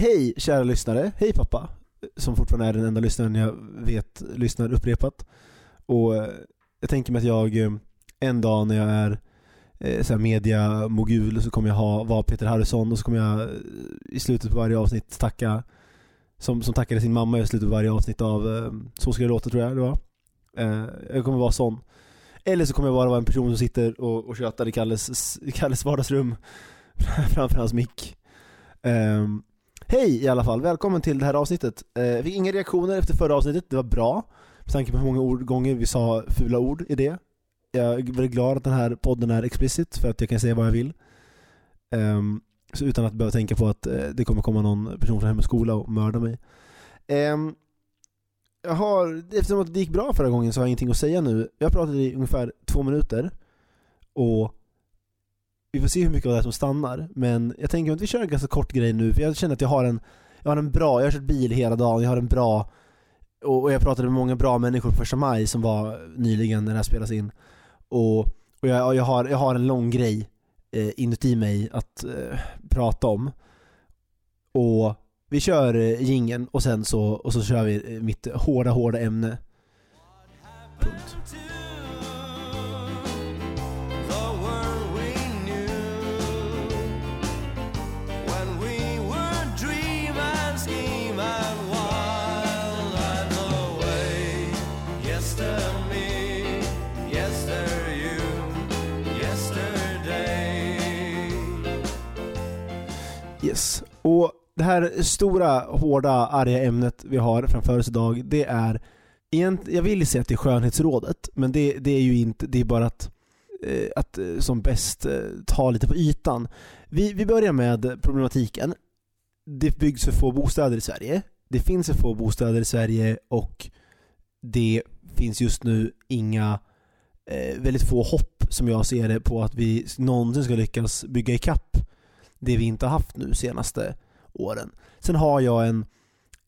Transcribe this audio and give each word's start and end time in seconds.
hej 0.00 0.34
kära 0.36 0.62
lyssnare, 0.62 1.12
hej 1.16 1.32
pappa. 1.32 1.68
Som 2.16 2.36
fortfarande 2.36 2.66
är 2.66 2.72
den 2.72 2.84
enda 2.84 3.00
lyssnaren 3.00 3.34
jag 3.34 3.56
vet 3.78 4.22
lyssnar 4.34 4.72
upprepat. 4.72 5.26
Och 5.86 6.16
eh, 6.16 6.28
jag 6.80 6.90
tänker 6.90 7.12
mig 7.12 7.18
att 7.18 7.26
jag 7.26 7.56
eh, 7.56 7.72
en 8.20 8.40
dag 8.40 8.66
när 8.66 8.76
jag 8.76 8.90
är 8.90 9.20
eh, 9.78 10.02
så 10.02 10.12
här 10.12 10.20
media 10.20 10.88
mogul 10.88 11.42
så 11.42 11.50
kommer 11.50 11.68
jag 11.68 11.76
ha, 11.76 12.04
vara 12.04 12.22
Peter 12.22 12.46
Harrison 12.46 12.92
och 12.92 12.98
så 12.98 13.04
kommer 13.04 13.18
jag 13.18 13.48
i 14.04 14.20
slutet 14.20 14.50
på 14.50 14.56
varje 14.56 14.78
avsnitt 14.78 15.18
tacka 15.18 15.62
som, 16.38 16.62
som 16.62 16.74
tackade 16.74 17.00
sin 17.00 17.12
mamma 17.12 17.38
i 17.38 17.46
slutet 17.46 17.68
på 17.68 17.74
varje 17.74 17.90
avsnitt 17.90 18.20
av 18.20 18.42
Så 18.98 19.12
ska 19.12 19.22
det 19.22 19.28
låta 19.28 19.50
tror 19.50 19.62
jag 19.62 19.76
det 19.76 19.80
var. 19.80 19.98
Jag 21.14 21.24
kommer 21.24 21.38
vara 21.38 21.52
sån. 21.52 21.78
Eller 22.44 22.64
så 22.64 22.74
kommer 22.74 22.88
jag 22.88 22.94
bara 22.94 23.08
vara 23.08 23.18
en 23.18 23.24
person 23.24 23.48
som 23.48 23.58
sitter 23.58 24.00
och, 24.00 24.28
och 24.28 24.36
tjötar 24.36 24.68
i 24.68 24.72
Kalles, 24.72 25.38
Kalles 25.54 25.84
vardagsrum 25.84 26.36
framför 27.34 27.56
hans 27.56 27.72
mick. 27.72 28.16
Um, 28.82 29.42
hej 29.90 30.24
i 30.24 30.28
alla 30.28 30.44
fall, 30.44 30.60
välkommen 30.60 31.00
till 31.00 31.18
det 31.18 31.24
här 31.24 31.34
avsnittet. 31.34 31.82
Eh, 31.94 32.04
jag 32.04 32.24
fick 32.24 32.34
inga 32.34 32.52
reaktioner 32.52 32.98
efter 32.98 33.16
förra 33.16 33.34
avsnittet, 33.34 33.70
det 33.70 33.76
var 33.76 33.82
bra. 33.82 34.22
Med 34.58 34.72
tanke 34.72 34.92
på 34.92 34.98
hur 34.98 35.04
många 35.04 35.20
ord, 35.20 35.44
gånger 35.44 35.74
vi 35.74 35.86
sa 35.86 36.24
fula 36.28 36.58
ord 36.58 36.84
i 36.88 36.94
det. 36.94 37.18
Jag 37.72 37.84
är 37.84 37.96
väldigt 37.96 38.30
glad 38.30 38.56
att 38.56 38.64
den 38.64 38.72
här 38.72 38.94
podden 38.94 39.30
är 39.30 39.42
explicit 39.42 39.98
för 39.98 40.10
att 40.10 40.20
jag 40.20 40.30
kan 40.30 40.40
säga 40.40 40.54
vad 40.54 40.66
jag 40.66 40.72
vill. 40.72 40.92
Um, 41.94 42.40
så 42.72 42.84
utan 42.84 43.04
att 43.04 43.12
behöva 43.12 43.32
tänka 43.32 43.56
på 43.56 43.68
att 43.68 43.86
uh, 43.86 44.08
det 44.14 44.24
kommer 44.24 44.42
komma 44.42 44.62
någon 44.62 44.98
person 45.00 45.20
från 45.20 45.28
Hem 45.28 45.38
och 45.38 45.44
Skola 45.44 45.74
och 45.74 45.88
mörda 45.88 46.18
mig. 46.18 46.38
Um, 47.32 47.54
jag 48.62 48.74
har, 48.74 49.22
eftersom 49.32 49.72
det 49.72 49.80
gick 49.80 49.90
bra 49.90 50.12
förra 50.12 50.28
gången 50.28 50.52
så 50.52 50.60
har 50.60 50.64
jag 50.64 50.68
ingenting 50.68 50.90
att 50.90 50.96
säga 50.96 51.20
nu. 51.20 51.48
Jag 51.58 51.72
pratade 51.72 51.98
i 51.98 52.14
ungefär 52.14 52.52
två 52.66 52.82
minuter 52.82 53.30
och 54.12 54.54
vi 55.72 55.80
får 55.80 55.88
se 55.88 56.02
hur 56.02 56.10
mycket 56.10 56.26
av 56.26 56.30
det 56.30 56.36
här 56.36 56.42
som 56.42 56.52
stannar. 56.52 57.08
Men 57.14 57.54
jag 57.58 57.70
tänker 57.70 57.92
att 57.92 58.00
vi 58.00 58.06
kör 58.06 58.20
en 58.20 58.28
ganska 58.28 58.48
kort 58.48 58.72
grej 58.72 58.92
nu 58.92 59.14
för 59.14 59.22
jag 59.22 59.36
känner 59.36 59.54
att 59.54 59.60
jag 59.60 59.68
har 59.68 59.84
en, 59.84 60.00
jag 60.42 60.50
har 60.50 60.56
en 60.56 60.70
bra, 60.70 61.00
jag 61.00 61.06
har 61.06 61.12
kört 61.12 61.22
bil 61.22 61.50
hela 61.50 61.76
dagen, 61.76 62.02
jag 62.02 62.10
har 62.10 62.16
en 62.16 62.26
bra 62.26 62.70
och 63.44 63.72
jag 63.72 63.82
pratade 63.82 64.08
med 64.08 64.14
många 64.14 64.36
bra 64.36 64.58
människor 64.58 64.90
på 64.90 64.96
första 64.96 65.16
maj 65.16 65.46
som 65.46 65.62
var 65.62 66.08
nyligen 66.16 66.64
när 66.64 66.72
det 66.72 66.78
här 66.78 66.82
spelas 66.82 67.10
in. 67.10 67.32
Och, 67.88 68.18
och 68.60 68.68
jag, 68.68 68.94
jag, 68.94 69.04
har, 69.04 69.24
jag 69.24 69.38
har 69.38 69.54
en 69.54 69.66
lång 69.66 69.90
grej 69.90 70.28
eh, 70.70 70.90
inuti 70.96 71.36
mig 71.36 71.68
att 71.72 72.04
eh, 72.04 72.38
prata 72.68 73.06
om. 73.06 73.30
Och 74.52 74.94
vi 75.30 75.40
kör 75.40 75.74
eh, 75.74 76.02
gingen 76.02 76.48
och 76.50 76.62
sen 76.62 76.84
så, 76.84 77.02
och 77.02 77.32
så 77.32 77.42
kör 77.42 77.64
vi 77.64 77.94
eh, 77.94 78.02
mitt 78.02 78.26
hårda, 78.34 78.70
hårda 78.70 79.00
ämne. 79.00 79.38
Punkt. 80.80 81.16
Yes. 103.60 103.84
Och 104.02 104.32
det 104.56 104.64
här 104.64 105.02
stora, 105.02 105.60
hårda, 105.60 106.10
arga 106.10 106.64
ämnet 106.64 107.04
vi 107.08 107.16
har 107.16 107.46
framför 107.46 107.78
oss 107.78 107.88
idag, 107.88 108.24
det 108.24 108.44
är 108.44 108.80
jag 109.66 109.82
vill 109.82 110.06
säga 110.06 110.22
att 110.22 110.28
det 110.28 110.34
är 110.34 110.36
skönhetsrådet, 110.36 111.28
men 111.34 111.52
det, 111.52 111.78
det 111.78 111.90
är 111.90 112.00
ju 112.00 112.16
inte, 112.16 112.46
det 112.46 112.60
är 112.60 112.64
bara 112.64 112.86
att, 112.86 113.10
eh, 113.66 113.88
att 113.96 114.18
eh, 114.18 114.38
som 114.38 114.60
bäst 114.62 115.06
eh, 115.06 115.20
ta 115.46 115.70
lite 115.70 115.88
på 115.88 115.96
ytan. 115.96 116.48
Vi, 116.88 117.12
vi 117.12 117.26
börjar 117.26 117.52
med 117.52 118.02
problematiken. 118.02 118.74
Det 119.46 119.78
byggs 119.78 120.04
för 120.04 120.12
få 120.12 120.32
bostäder 120.32 120.76
i 120.76 120.80
Sverige. 120.80 121.22
Det 121.48 121.60
finns 121.60 121.86
för 121.86 121.94
få 121.94 122.14
bostäder 122.14 122.60
i 122.60 122.64
Sverige 122.64 123.18
och 123.28 123.70
det 124.42 124.82
finns 125.16 125.40
just 125.40 125.64
nu 125.64 125.92
inga, 126.08 126.58
väldigt 127.58 127.88
få 127.88 128.02
hopp 128.02 128.44
som 128.48 128.68
jag 128.68 128.86
ser 128.86 129.08
det 129.08 129.20
på 129.20 129.42
att 129.42 129.54
vi 129.54 129.86
någonsin 129.98 130.44
ska 130.44 130.54
lyckas 130.54 131.04
bygga 131.04 131.34
ikapp 131.34 131.76
det 132.40 132.56
vi 132.56 132.64
inte 132.64 132.86
har 132.86 132.90
haft 132.90 133.16
nu 133.16 133.34
senaste 133.34 133.94
åren. 134.32 134.70
Sen 134.98 135.16
har 135.16 135.40
jag 135.40 135.68
en, 135.68 135.86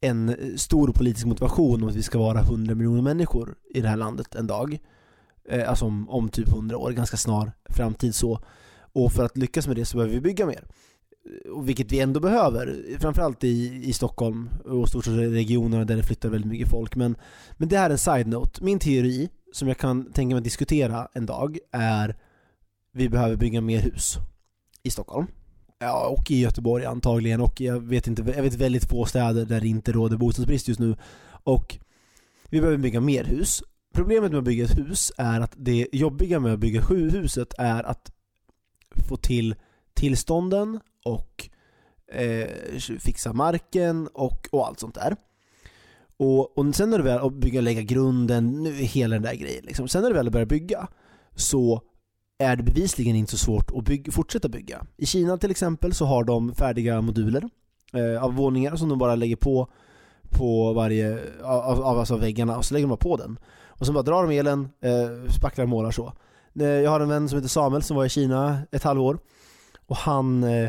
en 0.00 0.36
stor 0.58 0.92
politisk 0.92 1.26
motivation 1.26 1.82
om 1.82 1.88
att 1.88 1.94
vi 1.94 2.02
ska 2.02 2.18
vara 2.18 2.40
100 2.40 2.74
miljoner 2.74 3.02
människor 3.02 3.54
i 3.74 3.80
det 3.80 3.88
här 3.88 3.96
landet 3.96 4.34
en 4.34 4.46
dag. 4.46 4.78
Eh, 5.48 5.68
alltså 5.68 5.84
om, 5.84 6.10
om 6.10 6.28
typ 6.28 6.48
100 6.48 6.76
år, 6.76 6.90
ganska 6.90 7.16
snar 7.16 7.52
framtid 7.70 8.14
så. 8.14 8.40
Och 8.92 9.12
för 9.12 9.24
att 9.24 9.36
lyckas 9.36 9.66
med 9.66 9.76
det 9.76 9.84
så 9.84 9.96
behöver 9.96 10.14
vi 10.14 10.20
bygga 10.20 10.46
mer. 10.46 10.64
Eh, 11.24 11.50
och 11.50 11.68
vilket 11.68 11.92
vi 11.92 12.00
ändå 12.00 12.20
behöver, 12.20 12.96
framförallt 12.98 13.44
i, 13.44 13.82
i 13.84 13.92
Stockholm 13.92 14.48
och 14.64 14.88
storstadsregionerna 14.88 15.84
där 15.84 15.96
det 15.96 16.02
flyttar 16.02 16.28
väldigt 16.28 16.50
mycket 16.50 16.68
folk. 16.68 16.96
Men, 16.96 17.16
men 17.52 17.68
det 17.68 17.78
här 17.78 17.86
är 17.86 17.90
en 17.90 17.98
side-note. 17.98 18.64
Min 18.64 18.78
teori, 18.78 19.28
som 19.52 19.68
jag 19.68 19.78
kan 19.78 20.12
tänka 20.12 20.34
mig 20.34 20.38
att 20.38 20.44
diskutera 20.44 21.08
en 21.14 21.26
dag, 21.26 21.58
är 21.72 22.16
vi 22.92 23.08
behöver 23.08 23.36
bygga 23.36 23.60
mer 23.60 23.80
hus 23.80 24.16
i 24.82 24.90
Stockholm. 24.90 25.26
Ja, 25.82 26.06
och 26.06 26.30
i 26.30 26.40
Göteborg 26.40 26.84
antagligen 26.84 27.40
och 27.40 27.60
jag 27.60 27.80
vet 27.80 28.06
inte, 28.06 28.22
jag 28.36 28.42
vet 28.42 28.54
väldigt 28.54 28.88
få 28.88 29.04
städer 29.04 29.44
där 29.44 29.60
det 29.60 29.68
inte 29.68 29.92
råder 29.92 30.16
bostadsbrist 30.16 30.68
just 30.68 30.80
nu. 30.80 30.96
Och 31.44 31.78
vi 32.48 32.60
behöver 32.60 32.78
bygga 32.78 33.00
mer 33.00 33.24
hus. 33.24 33.62
Problemet 33.94 34.30
med 34.30 34.38
att 34.38 34.44
bygga 34.44 34.64
ett 34.64 34.78
hus 34.78 35.12
är 35.16 35.40
att 35.40 35.52
det 35.56 35.88
jobbiga 35.92 36.40
med 36.40 36.52
att 36.52 36.58
bygga 36.58 36.80
huset 36.80 37.54
är 37.58 37.82
att 37.82 38.12
få 39.08 39.16
till 39.16 39.54
tillstånden 39.94 40.80
och 41.04 41.48
eh, 42.12 42.48
fixa 42.98 43.32
marken 43.32 44.08
och, 44.12 44.48
och 44.52 44.66
allt 44.66 44.80
sånt 44.80 44.94
där. 44.94 45.16
Och, 46.16 46.58
och 46.58 46.74
sen 46.74 46.90
när 46.90 46.98
du 46.98 47.04
väl 47.04 47.30
bygger, 47.30 47.62
lägga 47.62 47.82
grunden, 47.82 48.62
nu 48.62 48.72
hela 48.72 49.14
den 49.16 49.22
där 49.22 49.34
grejen 49.34 49.64
liksom. 49.64 49.88
Sen 49.88 50.02
när 50.02 50.08
du 50.08 50.14
väl 50.14 50.30
börjar 50.30 50.46
bygga 50.46 50.88
så 51.36 51.82
är 52.42 52.56
det 52.56 52.62
bevisligen 52.62 53.16
inte 53.16 53.32
så 53.32 53.38
svårt 53.38 53.70
att 53.70 53.84
bygga, 53.84 54.12
fortsätta 54.12 54.48
bygga. 54.48 54.86
I 54.96 55.06
Kina 55.06 55.38
till 55.38 55.50
exempel 55.50 55.94
så 55.94 56.04
har 56.04 56.24
de 56.24 56.54
färdiga 56.54 57.00
moduler 57.00 57.48
eh, 57.92 58.24
av 58.24 58.34
våningar 58.34 58.76
som 58.76 58.88
de 58.88 58.98
bara 58.98 59.14
lägger 59.14 59.36
på 59.36 59.68
på 60.32 60.72
varje, 60.72 61.20
av, 61.42 61.82
av 61.82 61.98
alltså 61.98 62.16
väggarna 62.16 62.56
och 62.56 62.64
så 62.64 62.74
lägger 62.74 62.86
de 62.86 62.88
bara 62.88 62.96
på 62.96 63.16
den. 63.16 63.38
Och 63.66 63.86
så 63.86 63.92
bara 63.92 64.02
drar 64.02 64.26
de 64.26 64.38
elen, 64.38 64.68
eh, 64.80 65.30
spacklar 65.30 65.64
och 65.64 65.68
målar 65.68 65.90
så. 65.90 66.12
Eh, 66.60 66.66
jag 66.66 66.90
har 66.90 67.00
en 67.00 67.08
vän 67.08 67.28
som 67.28 67.38
heter 67.38 67.48
Samuel 67.48 67.82
som 67.82 67.96
var 67.96 68.04
i 68.04 68.08
Kina 68.08 68.62
ett 68.72 68.82
halvår 68.82 69.18
och 69.86 69.96
han 69.96 70.44
eh, 70.44 70.64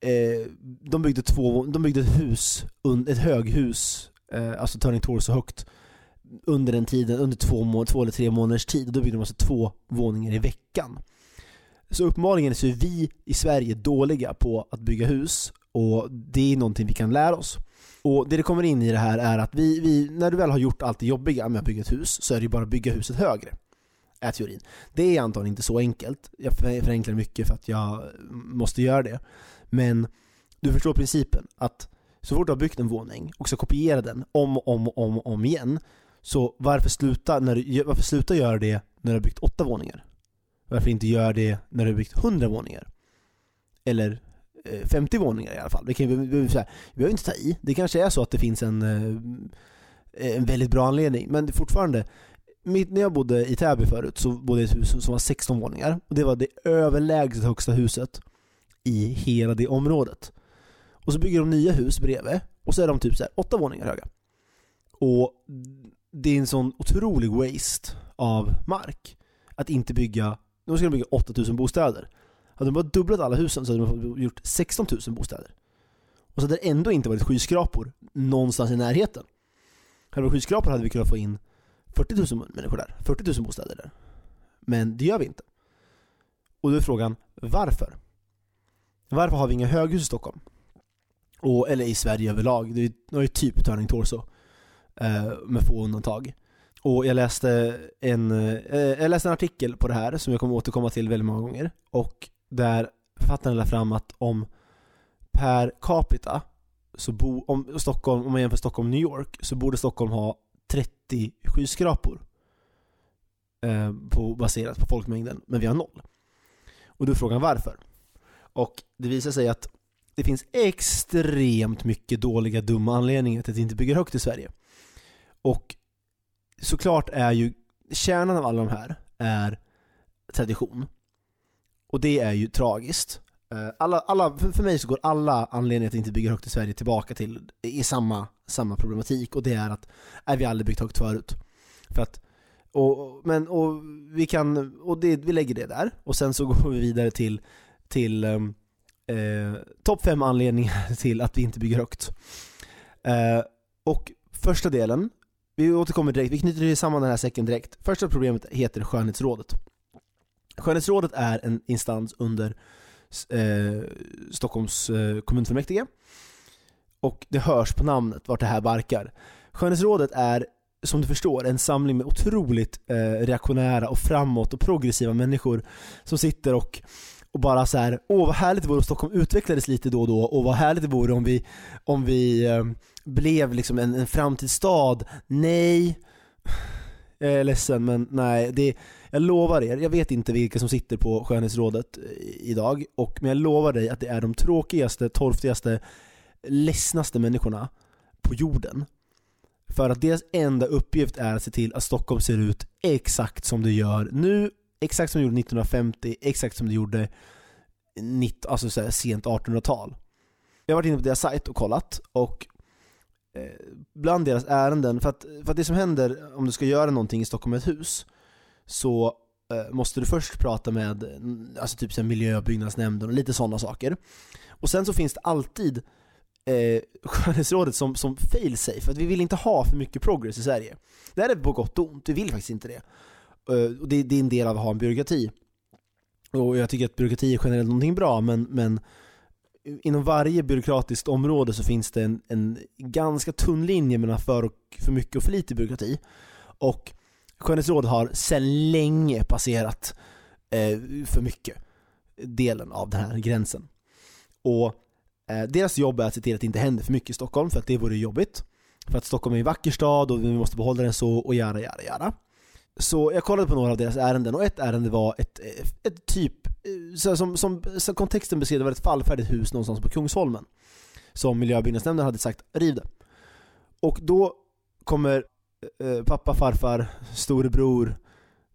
eh 0.00 0.46
de 0.80 1.02
byggde 1.02 1.22
två, 1.22 1.64
de 1.66 1.82
byggde 1.82 2.00
ett 2.00 2.20
hus, 2.20 2.64
ett 3.08 3.18
höghus, 3.18 4.10
eh, 4.32 4.60
alltså 4.60 4.78
Turning 4.78 5.00
Torso 5.00 5.32
högt 5.32 5.66
under 6.46 6.72
den 6.72 6.84
tiden, 6.84 7.20
under 7.20 7.36
två, 7.36 7.84
två 7.84 8.02
eller 8.02 8.12
tre 8.12 8.30
månaders 8.30 8.66
tid. 8.66 8.92
Då 8.92 9.00
byggde 9.00 9.16
de 9.16 9.20
alltså 9.20 9.34
två 9.34 9.72
våningar 9.88 10.32
i 10.32 10.38
veckan. 10.38 10.98
Så 11.90 12.04
uppenbarligen 12.04 12.54
så 12.54 12.66
är 12.66 12.72
vi 12.72 13.10
i 13.24 13.34
Sverige 13.34 13.74
dåliga 13.74 14.34
på 14.34 14.68
att 14.70 14.80
bygga 14.80 15.06
hus 15.06 15.52
och 15.72 16.10
det 16.10 16.52
är 16.52 16.56
någonting 16.56 16.86
vi 16.86 16.92
kan 16.92 17.12
lära 17.12 17.36
oss. 17.36 17.58
Och 18.02 18.28
det 18.28 18.36
det 18.36 18.42
kommer 18.42 18.62
in 18.62 18.82
i 18.82 18.92
det 18.92 18.98
här 18.98 19.18
är 19.18 19.38
att 19.38 19.54
vi, 19.54 19.80
vi, 19.80 20.10
när 20.10 20.30
du 20.30 20.36
väl 20.36 20.50
har 20.50 20.58
gjort 20.58 20.82
allt 20.82 20.98
det 20.98 21.06
jobbiga 21.06 21.48
med 21.48 21.58
att 21.58 21.64
bygga 21.64 21.80
ett 21.80 21.92
hus 21.92 22.22
så 22.22 22.34
är 22.34 22.38
det 22.38 22.42
ju 22.42 22.48
bara 22.48 22.62
att 22.62 22.68
bygga 22.68 22.92
huset 22.92 23.16
högre. 23.16 23.50
Är 24.20 24.32
teorin. 24.32 24.60
Det 24.94 25.16
är 25.16 25.22
antagligen 25.22 25.52
inte 25.52 25.62
så 25.62 25.78
enkelt. 25.78 26.30
Jag 26.38 26.52
förenklar 26.52 27.14
mycket 27.14 27.46
för 27.46 27.54
att 27.54 27.68
jag 27.68 28.02
måste 28.30 28.82
göra 28.82 29.02
det. 29.02 29.18
Men 29.64 30.06
du 30.60 30.72
förstår 30.72 30.94
principen 30.94 31.46
att 31.56 31.88
så 32.22 32.34
fort 32.34 32.46
du 32.46 32.52
har 32.52 32.58
byggt 32.58 32.80
en 32.80 32.88
våning 32.88 33.32
och 33.38 33.48
ska 33.48 33.56
kopiera 33.56 34.02
den 34.02 34.24
om 34.32 34.56
och 34.56 34.68
om, 34.68 34.88
om, 34.96 35.20
om 35.20 35.44
igen 35.44 35.78
så 36.26 36.54
varför 36.58 36.88
sluta, 36.88 37.40
när 37.40 37.54
du, 37.54 37.82
varför 37.82 38.02
sluta 38.02 38.36
göra 38.36 38.58
det 38.58 38.80
när 39.00 39.12
du 39.12 39.16
har 39.16 39.22
byggt 39.22 39.38
åtta 39.38 39.64
våningar? 39.64 40.04
Varför 40.68 40.90
inte 40.90 41.06
göra 41.06 41.32
det 41.32 41.58
när 41.68 41.84
du 41.84 41.90
har 41.90 41.96
byggt 41.96 42.18
hundra 42.18 42.48
våningar? 42.48 42.88
Eller 43.84 44.20
eh, 44.64 44.88
50 44.88 45.18
våningar 45.18 45.54
i 45.54 45.58
alla 45.58 45.70
fall. 45.70 45.84
Vi, 45.86 45.94
kan, 45.94 46.08
vi, 46.08 46.16
vi, 46.16 46.26
vi, 46.26 46.40
vi 46.40 46.48
behöver 46.94 47.10
inte 47.10 47.24
ta 47.24 47.32
i. 47.32 47.58
Det 47.60 47.74
kanske 47.74 48.04
är 48.04 48.10
så 48.10 48.22
att 48.22 48.30
det 48.30 48.38
finns 48.38 48.62
en, 48.62 48.82
eh, 48.82 50.36
en 50.36 50.44
väldigt 50.44 50.70
bra 50.70 50.86
anledning. 50.86 51.28
Men 51.30 51.52
fortfarande, 51.52 52.04
mitt, 52.62 52.90
när 52.90 53.00
jag 53.00 53.12
bodde 53.12 53.46
i 53.46 53.56
Täby 53.56 53.86
förut 53.86 54.18
så 54.18 54.30
bodde 54.30 54.60
jag 54.60 54.68
i 54.68 54.70
ett 54.70 54.76
hus 54.76 55.04
som 55.04 55.12
var 55.12 55.18
16 55.18 55.60
våningar. 55.60 56.00
Och 56.08 56.14
det 56.14 56.24
var 56.24 56.36
det 56.36 56.48
överlägset 56.64 57.44
högsta 57.44 57.72
huset 57.72 58.20
i 58.84 59.06
hela 59.06 59.54
det 59.54 59.66
området. 59.66 60.32
Och 60.92 61.12
så 61.12 61.18
bygger 61.18 61.40
de 61.40 61.50
nya 61.50 61.72
hus 61.72 62.00
bredvid 62.00 62.40
och 62.64 62.74
så 62.74 62.82
är 62.82 62.88
de 62.88 62.98
typ 62.98 63.16
så 63.16 63.22
här, 63.22 63.32
åtta 63.34 63.56
våningar 63.56 63.86
höga. 63.86 64.04
Och 64.98 65.32
det 66.22 66.30
är 66.30 66.38
en 66.38 66.46
sån 66.46 66.72
otrolig 66.78 67.30
waste 67.30 67.92
av 68.16 68.54
mark. 68.66 69.16
Att 69.54 69.70
inte 69.70 69.94
bygga, 69.94 70.38
nu 70.64 70.76
ska 70.76 70.84
de 70.86 70.90
bygga 70.90 71.04
8000 71.10 71.56
bostäder. 71.56 72.08
Hade 72.54 72.70
de 72.70 72.74
bara 72.74 72.84
dubblat 72.84 73.20
alla 73.20 73.36
husen 73.36 73.66
så 73.66 73.72
hade 73.72 74.02
de 74.02 74.22
gjort 74.22 74.40
16 74.44 74.86
000 75.06 75.16
bostäder. 75.16 75.54
Och 76.34 76.42
så 76.42 76.46
hade 76.46 76.54
det 76.54 76.68
ändå 76.68 76.92
inte 76.92 77.08
varit 77.08 77.22
skyskrapor 77.22 77.92
någonstans 78.12 78.70
i 78.70 78.76
närheten. 78.76 79.24
Hade 80.10 80.26
det 80.26 80.28
varit 80.28 80.32
skyskrapor 80.32 80.70
hade 80.70 80.82
vi 80.82 80.90
kunnat 80.90 81.08
få 81.08 81.16
in 81.16 81.38
40 81.86 82.34
000 82.34 82.48
människor 82.54 82.76
där, 82.76 82.96
40 83.04 83.32
000 83.32 83.46
bostäder 83.46 83.76
där. 83.76 83.90
Men 84.60 84.96
det 84.96 85.04
gör 85.04 85.18
vi 85.18 85.24
inte. 85.24 85.42
Och 86.60 86.70
då 86.70 86.76
är 86.76 86.80
frågan, 86.80 87.16
varför? 87.34 87.96
Varför 89.08 89.36
har 89.36 89.46
vi 89.48 89.54
inga 89.54 89.66
höghus 89.66 90.02
i 90.02 90.04
Stockholm? 90.04 90.40
Och, 91.40 91.68
eller 91.68 91.84
i 91.84 91.94
Sverige 91.94 92.30
överlag. 92.30 92.74
Det 92.74 92.92
har 93.12 93.22
ju 93.22 93.28
typ 93.28 93.64
Turning 93.64 93.86
Torso. 93.86 94.22
Eh, 95.00 95.32
med 95.46 95.62
få 95.66 95.84
undantag. 95.84 96.34
Och 96.82 97.06
jag 97.06 97.14
läste, 97.14 97.80
en, 98.00 98.30
eh, 98.30 98.80
jag 98.80 99.10
läste 99.10 99.28
en 99.28 99.32
artikel 99.32 99.76
på 99.76 99.88
det 99.88 99.94
här 99.94 100.16
som 100.16 100.32
jag 100.32 100.40
kommer 100.40 100.54
återkomma 100.54 100.90
till 100.90 101.08
väldigt 101.08 101.26
många 101.26 101.40
gånger. 101.40 101.70
Och 101.90 102.28
där 102.50 102.90
författaren 103.20 103.56
lade 103.56 103.68
fram 103.68 103.92
att 103.92 104.12
om 104.18 104.46
per 105.32 105.72
capita 105.80 106.42
så 106.94 107.12
bo, 107.12 107.44
om, 107.46 107.78
Stockholm, 107.78 108.26
om 108.26 108.32
man 108.32 108.40
jämför 108.40 108.56
Stockholm 108.56 108.86
och 108.86 108.90
New 108.90 109.00
York 109.00 109.38
så 109.40 109.56
borde 109.56 109.76
Stockholm 109.76 110.12
ha 110.12 110.38
30 110.70 111.32
skyskrapor. 111.44 112.20
Eh, 113.66 113.92
på, 114.10 114.34
baserat 114.34 114.78
på 114.78 114.86
folkmängden, 114.86 115.40
men 115.46 115.60
vi 115.60 115.66
har 115.66 115.74
noll. 115.74 116.02
Och 116.86 117.06
då 117.06 117.12
är 117.12 117.16
frågan 117.16 117.40
varför? 117.40 117.76
Och 118.52 118.74
det 118.98 119.08
visar 119.08 119.30
sig 119.30 119.48
att 119.48 119.68
det 120.14 120.24
finns 120.24 120.44
extremt 120.52 121.84
mycket 121.84 122.20
dåliga, 122.20 122.60
dumma 122.60 122.96
anledningar 122.96 123.42
till 123.42 123.52
att 123.52 123.58
inte 123.58 123.74
bygger 123.74 123.94
högt 123.94 124.14
i 124.14 124.18
Sverige. 124.18 124.50
Och 125.42 125.76
såklart 126.62 127.08
är 127.12 127.32
ju 127.32 127.52
kärnan 127.90 128.36
av 128.36 128.46
alla 128.46 128.64
de 128.64 128.68
här 128.68 128.94
är 129.18 129.58
tradition. 130.32 130.86
Och 131.88 132.00
det 132.00 132.18
är 132.18 132.32
ju 132.32 132.46
tragiskt. 132.46 133.20
Eh, 133.52 133.68
alla, 133.78 133.98
alla, 133.98 134.38
för 134.38 134.62
mig 134.62 134.78
så 134.78 134.88
går 134.88 134.98
alla 135.02 135.44
anledningar 135.44 135.90
till 135.90 135.98
att 135.98 136.06
inte 136.06 136.12
bygga 136.12 136.30
högt 136.30 136.46
i 136.46 136.50
Sverige 136.50 136.72
tillbaka 136.72 137.14
till 137.14 137.50
i 137.62 137.82
samma, 137.82 138.28
samma 138.46 138.76
problematik 138.76 139.36
och 139.36 139.42
det 139.42 139.54
är 139.54 139.70
att 139.70 139.88
är 140.24 140.36
vi 140.36 140.44
aldrig 140.44 140.66
byggt 140.66 140.80
högt 140.80 140.98
förut. 140.98 141.36
För 141.90 142.02
att, 142.02 142.20
och, 142.72 143.22
men, 143.24 143.48
och 143.48 143.82
vi 144.10 144.26
kan, 144.26 144.80
och 144.80 145.00
det, 145.00 145.16
vi 145.16 145.32
lägger 145.32 145.54
det 145.54 145.66
där 145.66 145.90
och 146.04 146.16
sen 146.16 146.34
så 146.34 146.46
går 146.46 146.70
vi 146.70 146.80
vidare 146.80 147.10
till, 147.10 147.40
till 147.88 148.24
ehm, 148.24 148.54
eh, 149.06 149.60
topp 149.82 150.02
fem 150.02 150.22
anledningar 150.22 150.94
till 150.96 151.20
att 151.20 151.38
vi 151.38 151.42
inte 151.42 151.58
bygger 151.58 151.76
högt. 151.76 152.10
Eh, 153.02 153.42
och 153.84 154.12
första 154.32 154.70
delen, 154.70 155.10
vi 155.56 155.72
återkommer 155.72 156.12
direkt, 156.12 156.32
vi 156.32 156.38
knyter 156.38 156.74
samman 156.74 157.02
den 157.02 157.10
här 157.10 157.16
säcken 157.16 157.44
direkt. 157.44 157.78
Första 157.84 158.08
problemet 158.08 158.46
heter 158.50 158.80
Skönhetsrådet. 158.80 159.54
Skönhetsrådet 160.56 161.10
är 161.14 161.40
en 161.42 161.60
instans 161.66 162.14
under 162.18 162.56
eh, 163.30 163.82
Stockholms 164.32 164.90
eh, 164.90 165.20
kommunfullmäktige. 165.20 165.86
Och 167.00 167.26
det 167.28 167.38
hörs 167.38 167.74
på 167.74 167.84
namnet 167.84 168.28
vart 168.28 168.40
det 168.40 168.46
här 168.46 168.60
barkar. 168.60 169.12
Skönhetsrådet 169.52 170.10
är, 170.12 170.46
som 170.82 171.00
du 171.00 171.06
förstår, 171.06 171.46
en 171.46 171.58
samling 171.58 171.96
med 171.96 172.06
otroligt 172.06 172.80
eh, 172.90 173.26
reaktionära 173.26 173.88
och 173.88 173.98
framåt 173.98 174.54
och 174.54 174.60
progressiva 174.60 175.12
människor 175.12 175.62
som 176.04 176.18
sitter 176.18 176.54
och 176.54 176.82
och 177.32 177.40
bara 177.40 177.66
så 177.66 177.78
här, 177.78 177.98
åh 178.08 178.26
vad 178.26 178.34
härligt 178.34 178.62
det 178.62 178.68
vore 178.68 178.78
om 178.78 178.82
Stockholm 178.82 179.12
utvecklades 179.12 179.68
lite 179.68 179.90
då 179.90 180.00
och 180.00 180.06
då 180.06 180.20
och 180.20 180.44
vad 180.44 180.54
härligt 180.54 180.82
det 180.82 180.88
vore 180.88 181.12
om 181.12 181.24
vi, 181.24 181.44
om 181.84 182.04
vi 182.04 182.46
eh, 182.46 182.64
blev 183.06 183.54
liksom 183.54 183.78
en, 183.78 183.94
en 183.94 184.06
framtidsstad. 184.06 184.98
Nej, 185.26 185.98
jag 187.18 187.32
är 187.32 187.44
ledsen 187.44 187.84
men 187.84 188.08
nej, 188.10 188.52
det, 188.52 188.74
jag 189.10 189.22
lovar 189.22 189.62
er, 189.62 189.76
jag 189.76 189.90
vet 189.90 190.10
inte 190.10 190.32
vilka 190.32 190.58
som 190.58 190.68
sitter 190.68 190.96
på 190.96 191.24
skönhetsrådet 191.24 191.98
eh, 191.98 192.02
idag, 192.40 192.84
och, 192.96 193.18
men 193.22 193.28
jag 193.28 193.36
lovar 193.36 193.72
dig 193.72 193.88
att 193.88 194.00
det 194.00 194.06
är 194.06 194.20
de 194.20 194.34
tråkigaste, 194.34 195.08
torftigaste, 195.08 195.80
ledsnaste 196.42 197.18
människorna 197.18 197.68
på 198.22 198.34
jorden. 198.34 198.84
För 199.68 199.90
att 199.90 200.00
deras 200.00 200.22
enda 200.32 200.66
uppgift 200.66 201.16
är 201.16 201.36
att 201.36 201.42
se 201.42 201.50
till 201.50 201.74
att 201.74 201.82
Stockholm 201.82 202.20
ser 202.20 202.38
ut 202.38 202.66
exakt 202.82 203.44
som 203.44 203.62
det 203.62 203.72
gör 203.72 204.08
nu, 204.12 204.50
exakt 204.80 205.12
som 205.12 205.20
det 205.20 205.24
gjorde 205.24 205.40
1950, 205.40 206.16
exakt 206.20 206.56
som 206.56 206.66
det 206.66 206.74
gjorde 206.74 207.08
19, 208.00 208.50
alltså 208.50 208.70
så 208.70 208.82
här, 208.82 208.90
sent 208.90 209.24
1800-tal. 209.24 209.96
Jag 210.66 210.74
har 210.74 210.78
varit 210.78 210.86
inne 210.86 210.96
på 210.96 211.02
deras 211.02 211.20
sajt 211.20 211.48
och 211.48 211.56
kollat 211.56 212.00
och 212.12 212.46
Eh, 213.36 213.50
bland 213.94 214.24
deras 214.24 214.44
ärenden, 214.44 215.00
för 215.00 215.08
att, 215.08 215.26
för 215.44 215.50
att 215.50 215.56
det 215.56 215.64
som 215.64 215.76
händer 215.76 216.36
om 216.36 216.46
du 216.46 216.52
ska 216.52 216.64
göra 216.64 216.90
någonting 216.90 217.20
i 217.20 217.24
Stockholm 217.24 217.50
med 217.50 217.58
ett 217.58 217.68
hus 217.68 218.06
så 218.66 219.14
eh, 219.52 219.74
måste 219.74 220.00
du 220.00 220.06
först 220.06 220.38
prata 220.38 220.70
med 220.70 221.02
mm, 221.02 221.48
alltså 221.60 221.76
typ 221.76 222.04
miljö 222.04 222.36
och 222.36 222.44
byggnadsnämnden 222.44 223.08
och 223.08 223.14
lite 223.14 223.32
sådana 223.32 223.58
saker. 223.58 223.96
Och 224.48 224.70
sen 224.70 224.86
så 224.86 224.92
finns 224.92 225.14
det 225.14 225.20
alltid 225.20 225.82
eh, 226.46 226.82
skönhetsrådet 227.04 227.74
som, 227.74 227.94
som 227.94 228.16
fail 228.16 228.56
safe, 228.56 228.80
för 228.80 228.92
att 228.92 228.98
vi 228.98 229.06
vill 229.06 229.20
inte 229.20 229.36
ha 229.36 229.64
för 229.64 229.76
mycket 229.76 230.02
progress 230.02 230.38
i 230.38 230.42
Sverige. 230.42 230.76
Det 231.14 231.22
här 231.22 231.28
är 231.28 231.36
på 231.36 231.52
gott 231.52 231.78
och 231.78 231.92
ont, 231.92 232.08
vi 232.08 232.12
vill 232.12 232.30
faktiskt 232.30 232.50
inte 232.50 232.68
det. 232.68 232.82
Eh, 233.54 233.80
och 233.80 233.88
det, 233.88 234.02
det, 234.02 234.16
är 234.16 234.20
en 234.20 234.28
del 234.28 234.46
av 234.46 234.56
att 234.56 234.62
ha 234.62 234.70
en 234.70 234.78
byråkrati. 234.78 235.30
Och 236.32 236.56
jag 236.56 236.70
tycker 236.70 236.84
att 236.84 236.96
byråkrati 236.96 237.34
är 237.34 237.40
generellt 237.44 237.68
någonting 237.68 237.94
bra, 237.94 238.20
men, 238.20 238.42
men 238.42 238.80
inom 239.82 240.04
varje 240.04 240.42
byråkratiskt 240.42 241.08
område 241.08 241.52
så 241.52 241.64
finns 241.64 241.90
det 241.90 242.02
en, 242.02 242.20
en 242.28 242.58
ganska 242.78 243.32
tunn 243.32 243.66
linje 243.66 243.98
mellan 243.98 244.18
för, 244.18 244.42
och, 244.42 244.52
för 244.78 244.92
mycket 244.92 245.16
och 245.16 245.22
för 245.22 245.32
lite 245.32 245.54
byråkrati. 245.54 245.98
Och 246.58 246.92
Skönhetsrådet 247.38 247.90
har 247.90 248.10
sedan 248.12 248.70
länge 248.70 249.24
passerat 249.24 249.94
eh, 250.50 250.78
för 251.06 251.20
mycket 251.20 251.56
delen 252.16 252.72
av 252.72 252.90
den 252.90 253.00
här 253.00 253.18
gränsen. 253.18 253.68
Och 254.42 254.74
eh, 255.30 255.42
deras 255.48 255.78
jobb 255.78 256.00
är 256.00 256.04
att 256.04 256.14
se 256.14 256.20
till 256.20 256.34
att 256.34 256.40
det 256.40 256.46
inte 256.46 256.58
händer 256.58 256.84
för 256.84 256.92
mycket 256.92 257.10
i 257.10 257.12
Stockholm, 257.12 257.50
för 257.50 257.58
att 257.58 257.66
det 257.66 257.78
vore 257.78 257.96
jobbigt. 257.96 258.44
För 258.86 258.98
att 258.98 259.04
Stockholm 259.04 259.34
är 259.34 259.38
en 259.38 259.44
vacker 259.44 259.70
stad 259.70 260.10
och 260.10 260.24
vi 260.24 260.32
måste 260.32 260.56
behålla 260.56 260.82
den 260.82 260.92
så 260.92 261.18
och 261.18 261.34
göra, 261.34 261.60
göra, 261.60 261.82
göra. 261.82 262.12
Så 262.80 263.12
jag 263.14 263.24
kollade 263.24 263.48
på 263.48 263.54
några 263.54 263.70
av 263.70 263.76
deras 263.76 263.96
ärenden 263.96 264.34
och 264.34 264.44
ett 264.44 264.58
ärende 264.58 264.90
var 264.90 265.14
ett, 265.18 265.40
ett 265.82 266.06
typ, 266.06 266.46
eh, 266.46 266.96
så 266.96 267.16
som, 267.16 267.36
som, 267.36 267.62
som 267.78 267.94
kontexten 267.94 268.40
beskrev 268.40 268.58
det 268.58 268.64
var 268.64 268.72
ett 268.72 268.84
fallfärdigt 268.84 269.30
hus 269.30 269.52
någonstans 269.52 269.80
på 269.80 269.88
Kungsholmen. 269.88 270.44
Som 271.12 271.38
miljöbyggnadsnämnden 271.38 272.06
hade 272.06 272.18
sagt, 272.18 272.44
riv 272.52 272.74
det. 272.74 272.86
Och 273.80 273.98
då 274.02 274.34
kommer 274.84 275.24
eh, 275.80 276.04
pappa, 276.04 276.34
farfar, 276.34 276.86
storebror, 277.14 277.96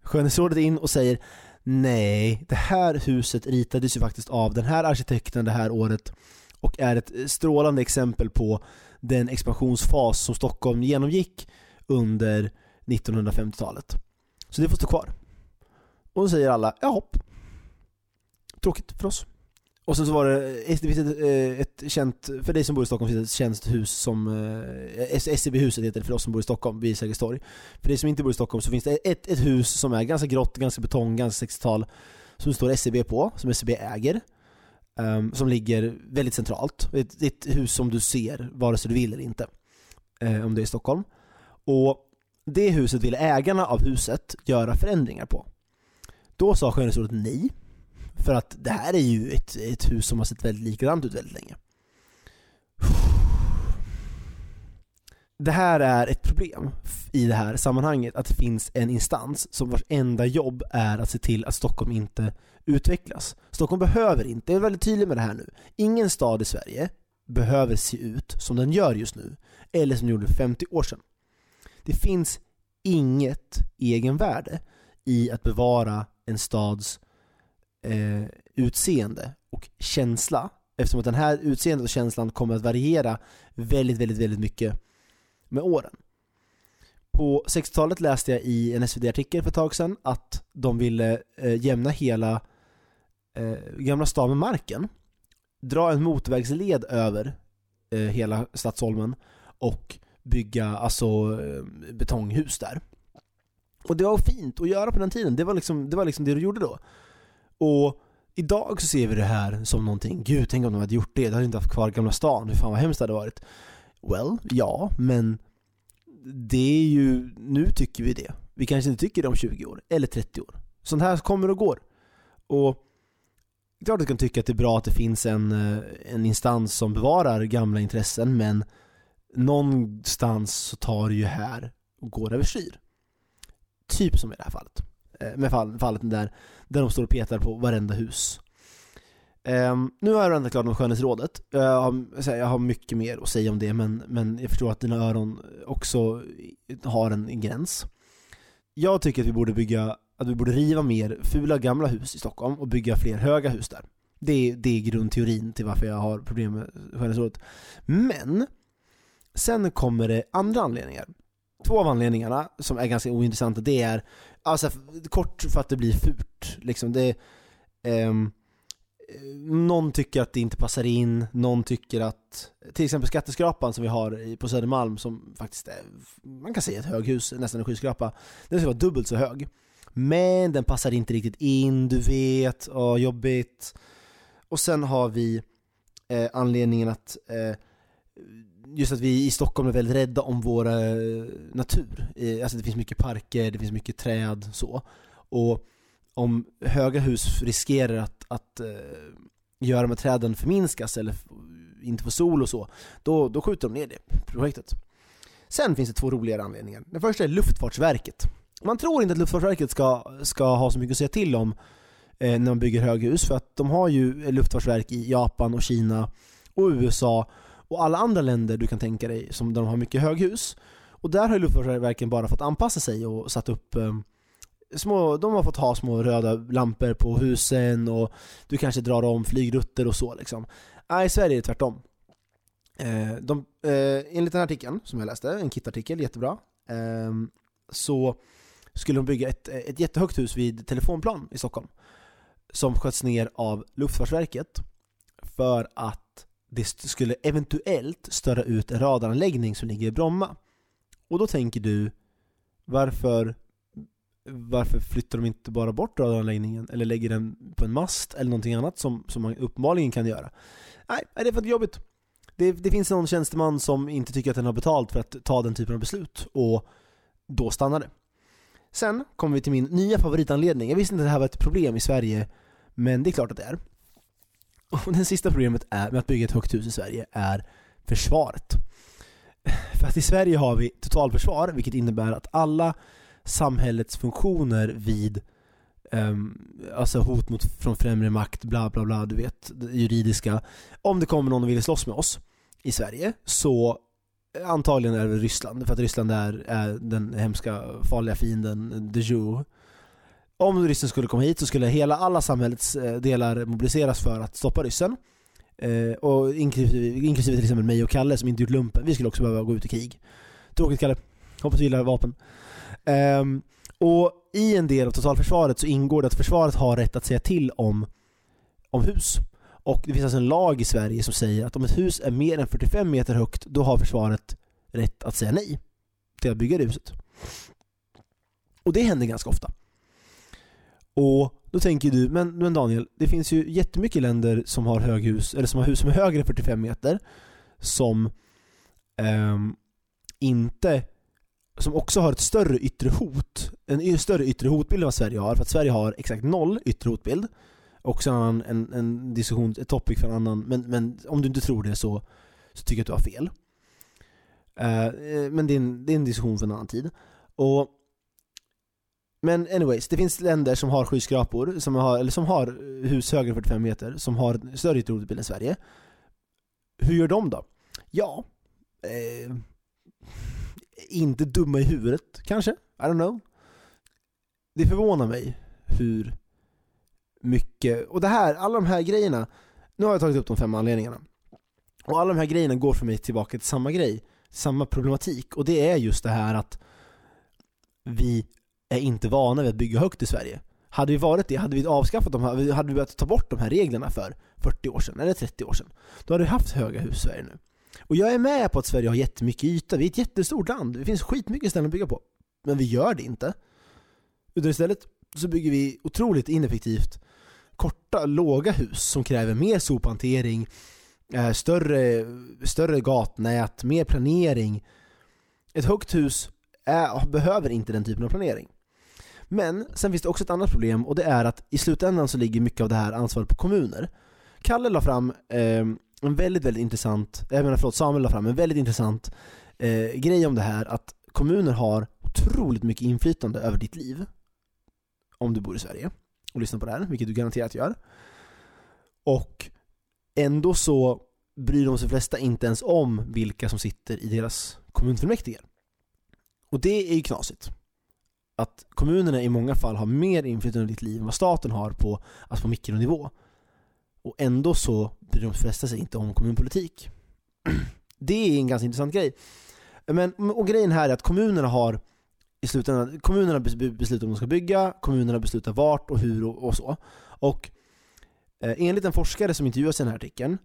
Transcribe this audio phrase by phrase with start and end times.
[0.03, 1.19] skönhetsrådet in och säger
[1.63, 6.13] Nej, det här huset ritades ju faktiskt av den här arkitekten det här året
[6.59, 8.63] och är ett strålande exempel på
[8.99, 11.47] den expansionsfas som Stockholm genomgick
[11.87, 12.51] under
[12.85, 13.95] 1950-talet.
[14.51, 15.13] Så det får stå kvar.
[16.13, 17.17] Och då säger alla, ja hopp.
[18.61, 19.25] Tråkigt för oss.
[19.85, 22.75] Och sen så var det, eh, det finns ett, eh, ett, känt, för dig som
[22.75, 26.23] bor i Stockholm finns det ett känt hus som, eh, SCB-huset heter det för oss
[26.23, 27.39] som bor i Stockholm, vid Sergels torg.
[27.81, 30.03] För dig som inte bor i Stockholm så finns det ett, ett hus som är
[30.03, 31.85] ganska grått, ganska betong, ganska 60-tal,
[32.37, 34.21] som står SCB på, som SCB äger.
[34.99, 36.93] Um, som ligger väldigt centralt.
[36.93, 39.47] Ett, ett hus som du ser, vare sig du vill eller inte.
[40.21, 41.03] Um, om du är i Stockholm.
[41.65, 41.97] Och
[42.45, 45.45] det huset ville ägarna av huset göra förändringar på.
[46.35, 47.49] Då sa skönhetsrådet nej,
[48.25, 51.13] för att det här är ju ett, ett hus som har sett väldigt likadant ut
[51.13, 51.55] väldigt länge.
[55.43, 56.69] Det här är ett problem
[57.11, 61.09] i det här sammanhanget, att det finns en instans som vars enda jobb är att
[61.09, 62.33] se till att Stockholm inte
[62.65, 63.35] utvecklas.
[63.51, 66.89] Stockholm behöver inte, jag är väldigt tydlig med det här nu, ingen stad i Sverige
[67.27, 69.35] behöver se ut som den gör just nu,
[69.71, 70.99] eller som den gjorde för 50 år sedan.
[71.83, 72.39] Det finns
[72.83, 74.59] inget egenvärde
[75.05, 76.99] i att bevara en stads
[77.85, 78.23] eh,
[78.55, 83.19] utseende och känsla eftersom att den här utseendet och känslan kommer att variera
[83.53, 84.83] väldigt, väldigt, väldigt mycket
[85.49, 85.95] med åren.
[87.11, 91.65] På 60-talet läste jag i en SvD-artikel för ett tag sedan att de ville eh,
[91.65, 92.41] jämna hela
[93.35, 94.87] eh, Gamla stan med marken,
[95.61, 97.33] dra en motorvägsled över
[97.91, 99.15] eh, hela Stadsholmen
[99.57, 101.63] och bygga alltså eh,
[101.93, 102.81] betonghus där.
[103.83, 106.25] Och det var fint att göra på den tiden, det var liksom det, var liksom
[106.25, 106.79] det du gjorde då.
[107.57, 108.01] Och
[108.35, 111.27] idag så ser vi det här som någonting, gud tänk om de hade gjort det,
[111.27, 113.41] de hade inte haft kvar Gamla stan, hur fan vad hemskt det hade varit.
[114.01, 115.37] Well, ja, men
[116.25, 118.33] det är ju, nu tycker vi det.
[118.53, 120.55] Vi kanske inte tycker det om 20 år, eller 30 år.
[120.83, 121.79] Sånt här kommer och går.
[122.47, 122.77] Och
[123.79, 125.51] det är klart att du kan tycka att det är bra att det finns en,
[125.51, 128.63] eh, en instans som bevarar gamla intressen, men
[129.33, 131.71] någonstans så tar det ju här
[132.01, 132.79] och går överstyr.
[133.87, 134.81] Typ som i det här fallet.
[135.19, 136.31] Eh, med fall, fallet där,
[136.67, 138.39] där de står och petar på varenda hus.
[139.47, 141.41] Um, nu har jag randat klart om skönhetsrådet.
[141.49, 144.79] Jag har, jag har mycket mer att säga om det men, men jag förstår att
[144.79, 146.23] dina öron också
[146.83, 147.85] har en, en gräns.
[148.73, 152.19] Jag tycker att vi borde bygga, att vi borde riva mer fula gamla hus i
[152.19, 153.85] Stockholm och bygga fler höga hus där.
[154.19, 157.41] Det, det är grundteorin till varför jag har problem med skönhetsrådet.
[157.85, 158.47] Men
[159.35, 161.05] sen kommer det andra anledningar.
[161.67, 164.03] Två av anledningarna som är ganska ointressanta det är,
[164.43, 164.69] alltså
[165.09, 166.57] kort för att det blir fult.
[166.57, 167.09] Liksom det,
[167.83, 168.13] eh,
[169.49, 173.87] någon tycker att det inte passar in, någon tycker att till exempel skatteskrapan som vi
[173.87, 175.81] har på Södermalm som faktiskt är,
[176.23, 178.11] man kan säga ett höghus, nästan en skyskrapa,
[178.49, 179.47] den ska vara dubbelt så hög.
[179.93, 183.73] Men den passar inte riktigt in, du vet, åh, jobbigt.
[184.49, 185.41] Och sen har vi
[186.07, 187.57] eh, anledningen att eh,
[188.67, 192.07] just att vi i Stockholm är väldigt rädda om vår eh, natur.
[192.43, 194.81] Alltså det finns mycket parker, det finns mycket träd så.
[195.29, 195.65] Och
[196.13, 198.67] om höga hus riskerar att, att uh,
[199.59, 201.15] göra med träden förminskas eller
[201.83, 202.67] inte få sol och så,
[203.03, 204.73] då, då skjuter de ner det projektet.
[205.47, 206.83] Sen finns det två roligare anledningar.
[206.85, 208.23] Den första är Luftfartsverket.
[208.61, 211.55] Man tror inte att Luftfartsverket ska, ska ha så mycket att säga till om
[212.19, 216.11] eh, när man bygger höghus, för att de har ju luftfartsverk i Japan och Kina
[216.53, 217.29] och USA
[217.71, 220.57] och alla andra länder du kan tänka dig som där de har mycket höghus.
[220.89, 223.95] Och där har Luftfartsverket bara fått anpassa sig och satt upp eh,
[224.75, 228.11] små, de har fått ha små röda lampor på husen och
[228.47, 230.45] du kanske drar om flygrutter och så liksom.
[230.89, 231.81] Nej, i Sverige är det tvärtom.
[232.77, 236.37] Eh, de, eh, enligt den här artikeln som jag läste, en KIT-artikel, jättebra,
[236.69, 237.11] eh,
[237.71, 238.15] så
[238.73, 241.67] skulle de bygga ett, ett jättehögt hus vid Telefonplan i Stockholm
[242.53, 244.59] som sköts ner av Luftfartsverket
[245.21, 246.00] för att
[246.51, 250.35] det skulle eventuellt störa ut en radaranläggning som ligger i Bromma.
[251.07, 251.91] Och då tänker du,
[252.65, 253.35] varför
[254.29, 258.53] varför flyttar de inte bara bort radaranläggningen eller lägger den på en mast eller någonting
[258.53, 260.29] annat som, som man uppenbarligen kan göra?
[260.89, 261.79] Nej, det är för jobbigt.
[262.35, 265.41] Det, det finns någon tjänsteman som inte tycker att den har betalt för att ta
[265.41, 266.67] den typen av beslut och
[267.27, 267.89] då stannar det.
[268.71, 270.69] Sen kommer vi till min nya favoritanledning.
[270.69, 272.29] Jag visste inte att det här var ett problem i Sverige,
[272.73, 273.59] men det är klart att det är.
[274.85, 277.45] Och det sista problemet är, med att bygga ett högt hus i Sverige är
[277.87, 278.55] försvaret.
[279.79, 282.73] För att i Sverige har vi totalförsvar, vilket innebär att alla
[283.23, 285.21] samhällets funktioner vid
[285.91, 286.37] um,
[286.75, 290.41] alltså hot mot, från främre makt, bla bla bla, du vet, det juridiska.
[290.81, 292.19] Om det kommer någon och vill slåss med oss
[292.63, 293.77] i Sverige så
[294.39, 299.01] eh, antagligen är det Ryssland, för att Ryssland är, är den hemska, farliga fienden de
[299.03, 299.45] jour.
[300.41, 304.35] Om ryssen skulle komma hit så skulle hela, alla samhällets eh, delar mobiliseras för att
[304.35, 304.97] stoppa ryssen.
[305.57, 308.85] Eh, och inklusive, inklusive till exempel mig och Kalle som inte gjort lumpen.
[308.85, 309.99] Vi skulle också behöva gå ut i krig.
[310.55, 310.95] Tråkigt Kalle.
[311.41, 312.15] Hoppas du gillar vapen.
[312.85, 313.23] Eh,
[313.77, 317.19] och i en del av totalförsvaret så ingår det att försvaret har rätt att säga
[317.19, 317.85] till om,
[318.69, 319.15] om hus.
[319.63, 322.11] Och det finns alltså en lag i Sverige som säger att om ett hus är
[322.11, 324.37] mer än 45 meter högt, då har försvaret
[324.71, 325.59] rätt att säga nej
[326.21, 326.93] till att bygga det huset.
[328.63, 329.51] Och det händer ganska ofta.
[330.95, 335.33] Och då tänker du, men, men Daniel, det finns ju jättemycket länder som har höghus,
[335.33, 336.99] eller som har hus som är högre än 45 meter,
[337.59, 338.05] som
[338.97, 339.37] eh,
[340.19, 340.83] inte
[341.57, 345.35] som också har ett större yttre hot, en större yttre hotbild än vad Sverige har,
[345.35, 347.27] för att Sverige har exakt noll yttre hotbild.
[347.81, 351.41] Också en, en, en diskussion, ett topic för en annan, men, men om du inte
[351.41, 352.01] tror det så,
[352.53, 353.29] så tycker jag att du har fel.
[354.55, 356.89] Eh, eh men det är, en, det är en diskussion för en annan tid.
[357.35, 357.67] Och
[359.21, 362.47] men anyways, det finns länder som har skyskrapor, som har, eller som har
[362.87, 365.55] hus högre än 45 meter, som har större ytterhotbild än Sverige.
[366.81, 367.45] Hur gör de då?
[367.91, 368.25] Ja,
[368.81, 369.35] eh,
[370.89, 372.51] inte dumma i huvudet, kanske?
[372.51, 373.19] I don't know.
[374.55, 376.13] Det förvånar mig hur
[377.21, 379.27] mycket, och det här, alla de här grejerna,
[379.75, 381.01] nu har jag tagit upp de fem anledningarna.
[381.85, 385.37] Och alla de här grejerna går för mig tillbaka till samma grej, samma problematik.
[385.37, 386.59] Och det är just det här att
[387.83, 388.25] vi
[388.71, 390.39] är inte vana vid att bygga högt i Sverige.
[390.69, 393.39] Hade vi varit det, hade vi avskaffat de här, hade vi börjat ta bort de
[393.39, 395.69] här reglerna för 40 år sedan, eller 30 år sedan,
[396.05, 397.37] då hade vi haft höga hus i Sverige nu.
[397.81, 400.77] Och jag är med på att Sverige har jättemycket yta, vi är ett jättestort land,
[400.77, 402.01] det finns skitmycket ställen att bygga på.
[402.45, 403.33] Men vi gör det inte.
[404.35, 407.01] Utan istället så bygger vi otroligt ineffektivt,
[407.55, 410.47] korta, låga hus som kräver mer sophantering,
[411.13, 412.05] eh, större,
[412.45, 414.63] större gatnät, mer planering.
[415.53, 416.29] Ett högt hus
[416.65, 418.47] är, behöver inte den typen av planering.
[419.33, 422.17] Men sen finns det också ett annat problem och det är att i slutändan så
[422.17, 423.89] ligger mycket av det här ansvaret på kommuner.
[424.41, 425.65] Kalle la fram eh,
[426.01, 429.11] en väldigt, väldigt intressant, jag menar förlåt, Samuel la fram en väldigt intressant
[429.57, 434.05] eh, grej om det här att kommuner har otroligt mycket inflytande över ditt liv.
[435.17, 435.91] Om du bor i Sverige
[436.33, 437.75] och lyssnar på det här, vilket du garanterat gör.
[439.03, 439.49] Och
[440.15, 441.01] ändå så
[441.35, 445.39] bryr de sig flesta inte ens om vilka som sitter i deras kommunfullmäktige.
[446.49, 447.51] Och det är ju knasigt.
[448.41, 451.71] Att kommunerna i många fall har mer inflytande över ditt liv än vad staten har
[451.71, 453.09] på, alltså på mikronivå.
[454.01, 456.89] Och ändå så bryr de flesta sig inte om kommunpolitik.
[457.99, 459.13] Det är en ganska intressant grej.
[459.85, 461.79] Men, och grejen här är att kommunerna har
[462.41, 466.55] i slutändan, kommunerna beslutar om de ska bygga, kommunerna beslutar vart och hur och, och
[466.55, 466.77] så.
[467.03, 467.51] Och
[468.39, 470.37] eh, enligt en forskare som intervjuas i den här artikeln,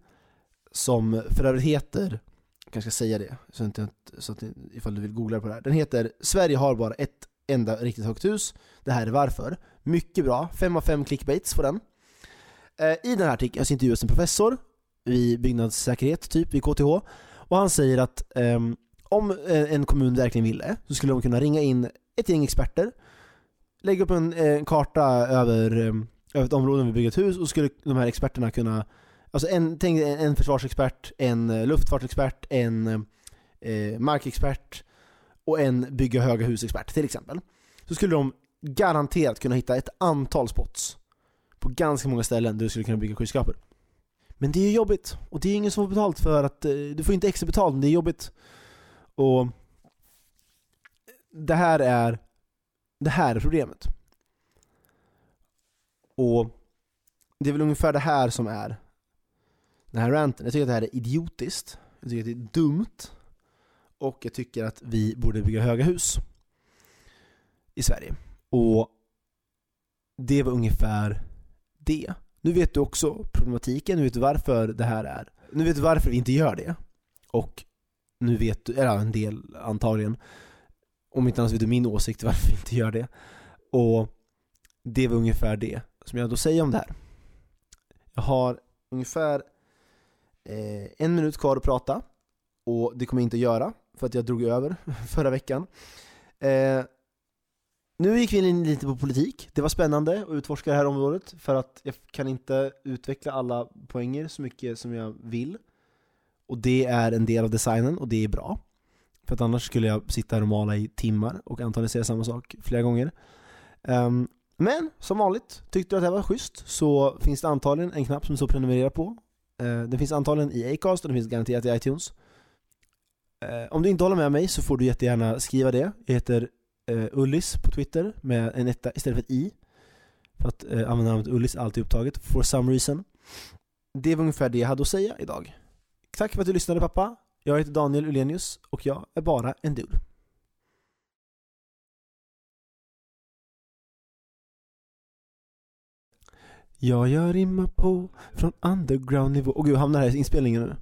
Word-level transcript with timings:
som 0.71 1.23
för 1.29 1.43
övrigt 1.43 1.63
heter, 1.63 2.19
jag 2.65 2.73
kanske 2.73 2.91
ska 2.91 2.97
säga 2.97 3.17
det, 3.17 3.37
så, 3.49 3.63
inte, 3.63 3.87
så 4.17 4.31
att 4.31 4.43
ifall 4.73 4.95
du 4.95 5.01
vill 5.01 5.13
googla 5.13 5.39
på 5.39 5.47
det 5.47 5.53
här. 5.53 5.61
Den 5.61 5.73
heter 5.73 6.11
'Sverige 6.21 6.57
har 6.57 6.75
bara 6.75 6.93
ett 6.93 7.27
enda 7.47 7.75
riktigt 7.75 8.05
högt 8.05 8.25
hus, 8.25 8.53
det 8.83 8.91
här 8.91 9.07
är 9.07 9.11
varför' 9.11 9.57
Mycket 9.83 10.25
bra, 10.25 10.49
5 10.59 10.77
av 10.77 10.81
5 10.81 11.05
clickbaits 11.05 11.53
på 11.53 11.61
den. 11.61 11.79
Eh, 12.79 13.11
I 13.11 13.15
den 13.15 13.19
här 13.19 13.33
artikeln 13.33 13.61
alltså 13.61 13.69
så 13.69 13.73
intervjuas 13.73 14.03
en 14.03 14.07
professor 14.07 14.57
i 15.05 15.37
byggnadssäkerhet, 15.37 16.29
typ 16.29 16.53
vid 16.53 16.63
KTH, 16.63 16.99
och 17.49 17.57
han 17.57 17.69
säger 17.69 17.97
att 17.97 18.23
um, 18.35 18.77
om 19.09 19.31
eh, 19.31 19.73
en 19.73 19.85
kommun 19.85 20.15
verkligen 20.15 20.45
ville 20.45 20.75
så 20.87 20.93
skulle 20.93 21.13
de 21.13 21.21
kunna 21.21 21.39
ringa 21.39 21.61
in 21.61 21.89
ett 22.15 22.29
gäng 22.29 22.43
experter, 22.43 22.91
lägga 23.81 24.03
upp 24.03 24.11
en, 24.11 24.33
en 24.33 24.65
karta 24.65 25.03
över, 25.27 25.87
ehm, 25.87 26.07
över 26.33 26.45
ett 26.45 26.53
område 26.53 26.83
vi 26.83 26.91
bygger 26.91 27.09
ett 27.09 27.17
hus 27.17 27.37
och 27.37 27.49
skulle 27.49 27.69
de 27.83 27.97
här 27.97 28.07
experterna 28.07 28.51
kunna 28.51 28.85
Alltså 29.31 29.49
en, 29.49 29.79
tänk 29.79 30.01
en 30.01 30.35
försvarsexpert, 30.35 31.11
en 31.17 31.49
eh, 31.49 31.67
luftfartsexpert, 31.67 32.45
en 32.49 32.87
eh, 33.61 33.99
markexpert 33.99 34.83
och 35.47 35.59
en 35.61 35.95
bygga 35.95 36.21
höga 36.21 36.45
husexpert 36.45 36.93
till 36.93 37.05
exempel. 37.05 37.39
Så 37.85 37.95
skulle 37.95 38.15
de 38.15 38.33
garanterat 38.61 39.39
kunna 39.39 39.55
hitta 39.55 39.75
ett 39.75 39.89
antal 39.97 40.47
spots 40.47 40.97
på 41.59 41.69
ganska 41.69 42.09
många 42.09 42.23
ställen 42.23 42.57
där 42.57 42.65
du 42.65 42.69
skulle 42.69 42.85
kunna 42.85 42.97
bygga 42.97 43.15
skyskrapor. 43.15 43.57
Men 44.29 44.51
det 44.51 44.59
är 44.59 44.71
jobbigt 44.71 45.17
och 45.29 45.39
det 45.39 45.49
är 45.49 45.55
ingen 45.55 45.71
som 45.71 45.83
får 45.83 45.89
betalt 45.89 46.19
för 46.19 46.43
att, 46.43 46.65
eh, 46.65 46.71
du 46.71 47.03
får 47.03 47.13
inte 47.13 47.27
extra 47.27 47.45
betalt 47.45 47.73
men 47.73 47.81
det 47.81 47.87
är 47.87 47.91
jobbigt. 47.91 48.31
Och 49.15 49.47
det 51.31 51.55
här 51.55 51.79
är 51.79 52.19
det 52.99 53.09
här 53.09 53.35
är 53.35 53.39
problemet. 53.39 53.85
Och 56.15 56.49
det 57.39 57.49
är 57.49 57.51
väl 57.53 57.61
ungefär 57.61 57.93
det 57.93 57.99
här 57.99 58.29
som 58.29 58.47
är 58.47 58.75
den 59.91 60.01
här 60.01 60.11
ranten. 60.11 60.45
Jag 60.45 60.53
tycker 60.53 60.63
att 60.63 60.67
det 60.67 60.73
här 60.73 60.81
är 60.81 60.95
idiotiskt, 60.95 61.79
jag 61.99 62.09
tycker 62.09 62.21
att 62.21 62.25
det 62.25 62.31
är 62.31 62.63
dumt 62.63 63.16
och 63.99 64.17
jag 64.21 64.33
tycker 64.33 64.63
att 64.63 64.81
vi 64.81 65.15
borde 65.15 65.41
bygga 65.41 65.61
höga 65.61 65.83
hus 65.83 66.17
i 67.75 67.83
Sverige. 67.83 68.15
Och 68.49 68.89
det 70.17 70.43
var 70.43 70.51
ungefär 70.51 71.21
det. 71.77 72.13
Nu 72.41 72.53
vet 72.53 72.73
du 72.73 72.79
också 72.79 73.25
problematiken, 73.33 73.97
nu 73.97 74.03
vet 74.03 74.13
du 74.13 74.19
varför 74.19 74.67
det 74.67 74.83
här 74.83 75.03
är. 75.03 75.29
Nu 75.51 75.63
vet 75.63 75.75
du 75.75 75.81
varför 75.81 76.09
vi 76.09 76.17
inte 76.17 76.31
gör 76.31 76.55
det. 76.55 76.75
Och 77.31 77.65
nu 78.19 78.37
vet 78.37 78.65
du, 78.65 78.73
eller 78.73 78.97
en 78.97 79.11
del 79.11 79.55
antagligen, 79.55 80.17
om 81.09 81.27
inte 81.27 81.41
annars 81.41 81.53
vet 81.53 81.59
du 81.59 81.67
min 81.67 81.85
åsikt 81.85 82.23
varför 82.23 82.47
vi 82.47 82.53
inte 82.53 82.75
gör 82.75 82.91
det. 82.91 83.07
Och 83.71 84.07
det 84.83 85.07
var 85.07 85.15
ungefär 85.15 85.57
det 85.57 85.81
som 86.05 86.19
jag 86.19 86.29
då 86.29 86.37
säger 86.37 86.61
om 86.61 86.71
det 86.71 86.77
här. 86.77 86.93
Jag 88.13 88.21
har 88.21 88.59
ungefär 88.91 89.43
eh, 90.43 90.87
en 90.97 91.15
minut 91.15 91.37
kvar 91.37 91.57
att 91.57 91.63
prata 91.63 92.01
och 92.65 92.97
det 92.97 93.05
kommer 93.05 93.21
jag 93.21 93.25
inte 93.25 93.35
att 93.35 93.41
göra 93.41 93.73
för 93.97 94.07
att 94.07 94.13
jag 94.13 94.25
drog 94.25 94.43
över 94.43 94.75
förra 95.07 95.29
veckan. 95.29 95.67
Eh, 96.39 96.83
nu 97.99 98.19
gick 98.19 98.33
vi 98.33 98.37
in 98.37 98.63
lite 98.63 98.85
på 98.85 98.95
politik. 98.95 99.49
Det 99.53 99.61
var 99.61 99.69
spännande 99.69 100.23
att 100.23 100.29
utforska 100.29 100.71
det 100.71 100.77
här 100.77 100.85
området 100.85 101.35
för 101.39 101.55
att 101.55 101.81
jag 101.83 101.95
kan 102.11 102.27
inte 102.27 102.71
utveckla 102.83 103.31
alla 103.31 103.67
poänger 103.87 104.27
så 104.27 104.41
mycket 104.41 104.79
som 104.79 104.93
jag 104.93 105.15
vill. 105.23 105.57
Och 106.47 106.57
det 106.57 106.85
är 106.85 107.11
en 107.11 107.25
del 107.25 107.43
av 107.43 107.49
designen 107.49 107.97
och 107.97 108.07
det 108.07 108.23
är 108.23 108.27
bra. 108.27 108.59
För 109.27 109.33
att 109.33 109.41
annars 109.41 109.63
skulle 109.63 109.87
jag 109.87 110.11
sitta 110.11 110.35
här 110.35 110.41
och 110.41 110.47
mala 110.47 110.75
i 110.75 110.87
timmar 110.87 111.41
och 111.45 111.61
antagligen 111.61 111.89
säga 111.89 112.03
samma 112.03 112.23
sak 112.23 112.55
flera 112.61 112.81
gånger. 112.81 113.11
Um, 113.87 114.27
men 114.57 114.89
som 114.99 115.17
vanligt, 115.17 115.63
tyckte 115.69 115.95
du 115.95 115.97
att 115.97 116.01
det 116.01 116.07
här 116.07 116.15
var 116.15 116.23
schysst 116.23 116.67
så 116.67 117.17
finns 117.21 117.41
det 117.41 117.47
antagligen 117.47 117.93
en 117.93 118.05
knapp 118.05 118.25
som 118.25 118.33
du 118.33 118.37
så 118.37 118.47
prenumerera 118.47 118.89
på. 118.89 119.17
Uh, 119.63 119.83
den 119.83 119.99
finns 119.99 120.11
antagligen 120.11 120.51
i 120.51 120.73
Acast 120.73 121.05
och 121.05 121.09
den 121.09 121.15
finns 121.15 121.27
garanterat 121.27 121.65
i 121.65 121.69
iTunes. 121.69 122.13
Eh, 123.41 123.67
om 123.71 123.83
du 123.83 123.89
inte 123.89 124.03
håller 124.03 124.15
med 124.15 124.31
mig 124.31 124.47
så 124.47 124.61
får 124.61 124.77
du 124.77 124.85
jättegärna 124.85 125.39
skriva 125.39 125.71
det. 125.71 125.91
Jag 126.05 126.13
heter 126.13 126.49
eh, 126.91 127.05
Ullis 127.11 127.57
på 127.63 127.71
Twitter 127.71 128.13
med 128.21 128.51
en 128.55 128.67
etta 128.67 128.91
istället 128.95 129.15
för 129.15 129.23
ett 129.23 129.31
i. 129.31 129.53
För 130.39 130.47
att 130.47 130.63
eh, 130.63 130.77
uh, 130.77 130.91
användarnamnet 130.91 131.27
Ullis 131.27 131.55
är 131.55 131.59
alltid 131.59 131.83
upptaget, 131.83 132.17
for 132.17 132.43
some 132.43 132.71
reason. 132.71 133.03
Det 133.93 134.15
var 134.15 134.21
ungefär 134.21 134.49
det 134.49 134.57
jag 134.57 134.67
hade 134.67 134.81
att 134.81 134.87
säga 134.87 135.15
idag. 135.19 135.57
Tack 136.17 136.33
för 136.33 136.41
att 136.41 136.47
du 136.47 136.53
lyssnade 136.53 136.79
pappa. 136.79 137.15
Jag 137.43 137.57
heter 137.57 137.71
Daniel 137.71 138.05
Ulenius 138.05 138.59
och 138.69 138.85
jag 138.85 139.05
är 139.13 139.21
bara 139.21 139.53
en 139.61 139.75
dude. 139.75 139.99
Jag 146.79 147.07
gör 147.07 147.33
rimma 147.33 147.67
på 147.67 148.09
från 148.33 148.53
underground 148.61 149.31
nivå. 149.33 149.51
Och 149.51 149.65
gud, 149.65 149.77
hamnar 149.77 150.01
här 150.01 150.15
i 150.15 150.17
inspelningen 150.17 150.63
nu. 150.63 150.75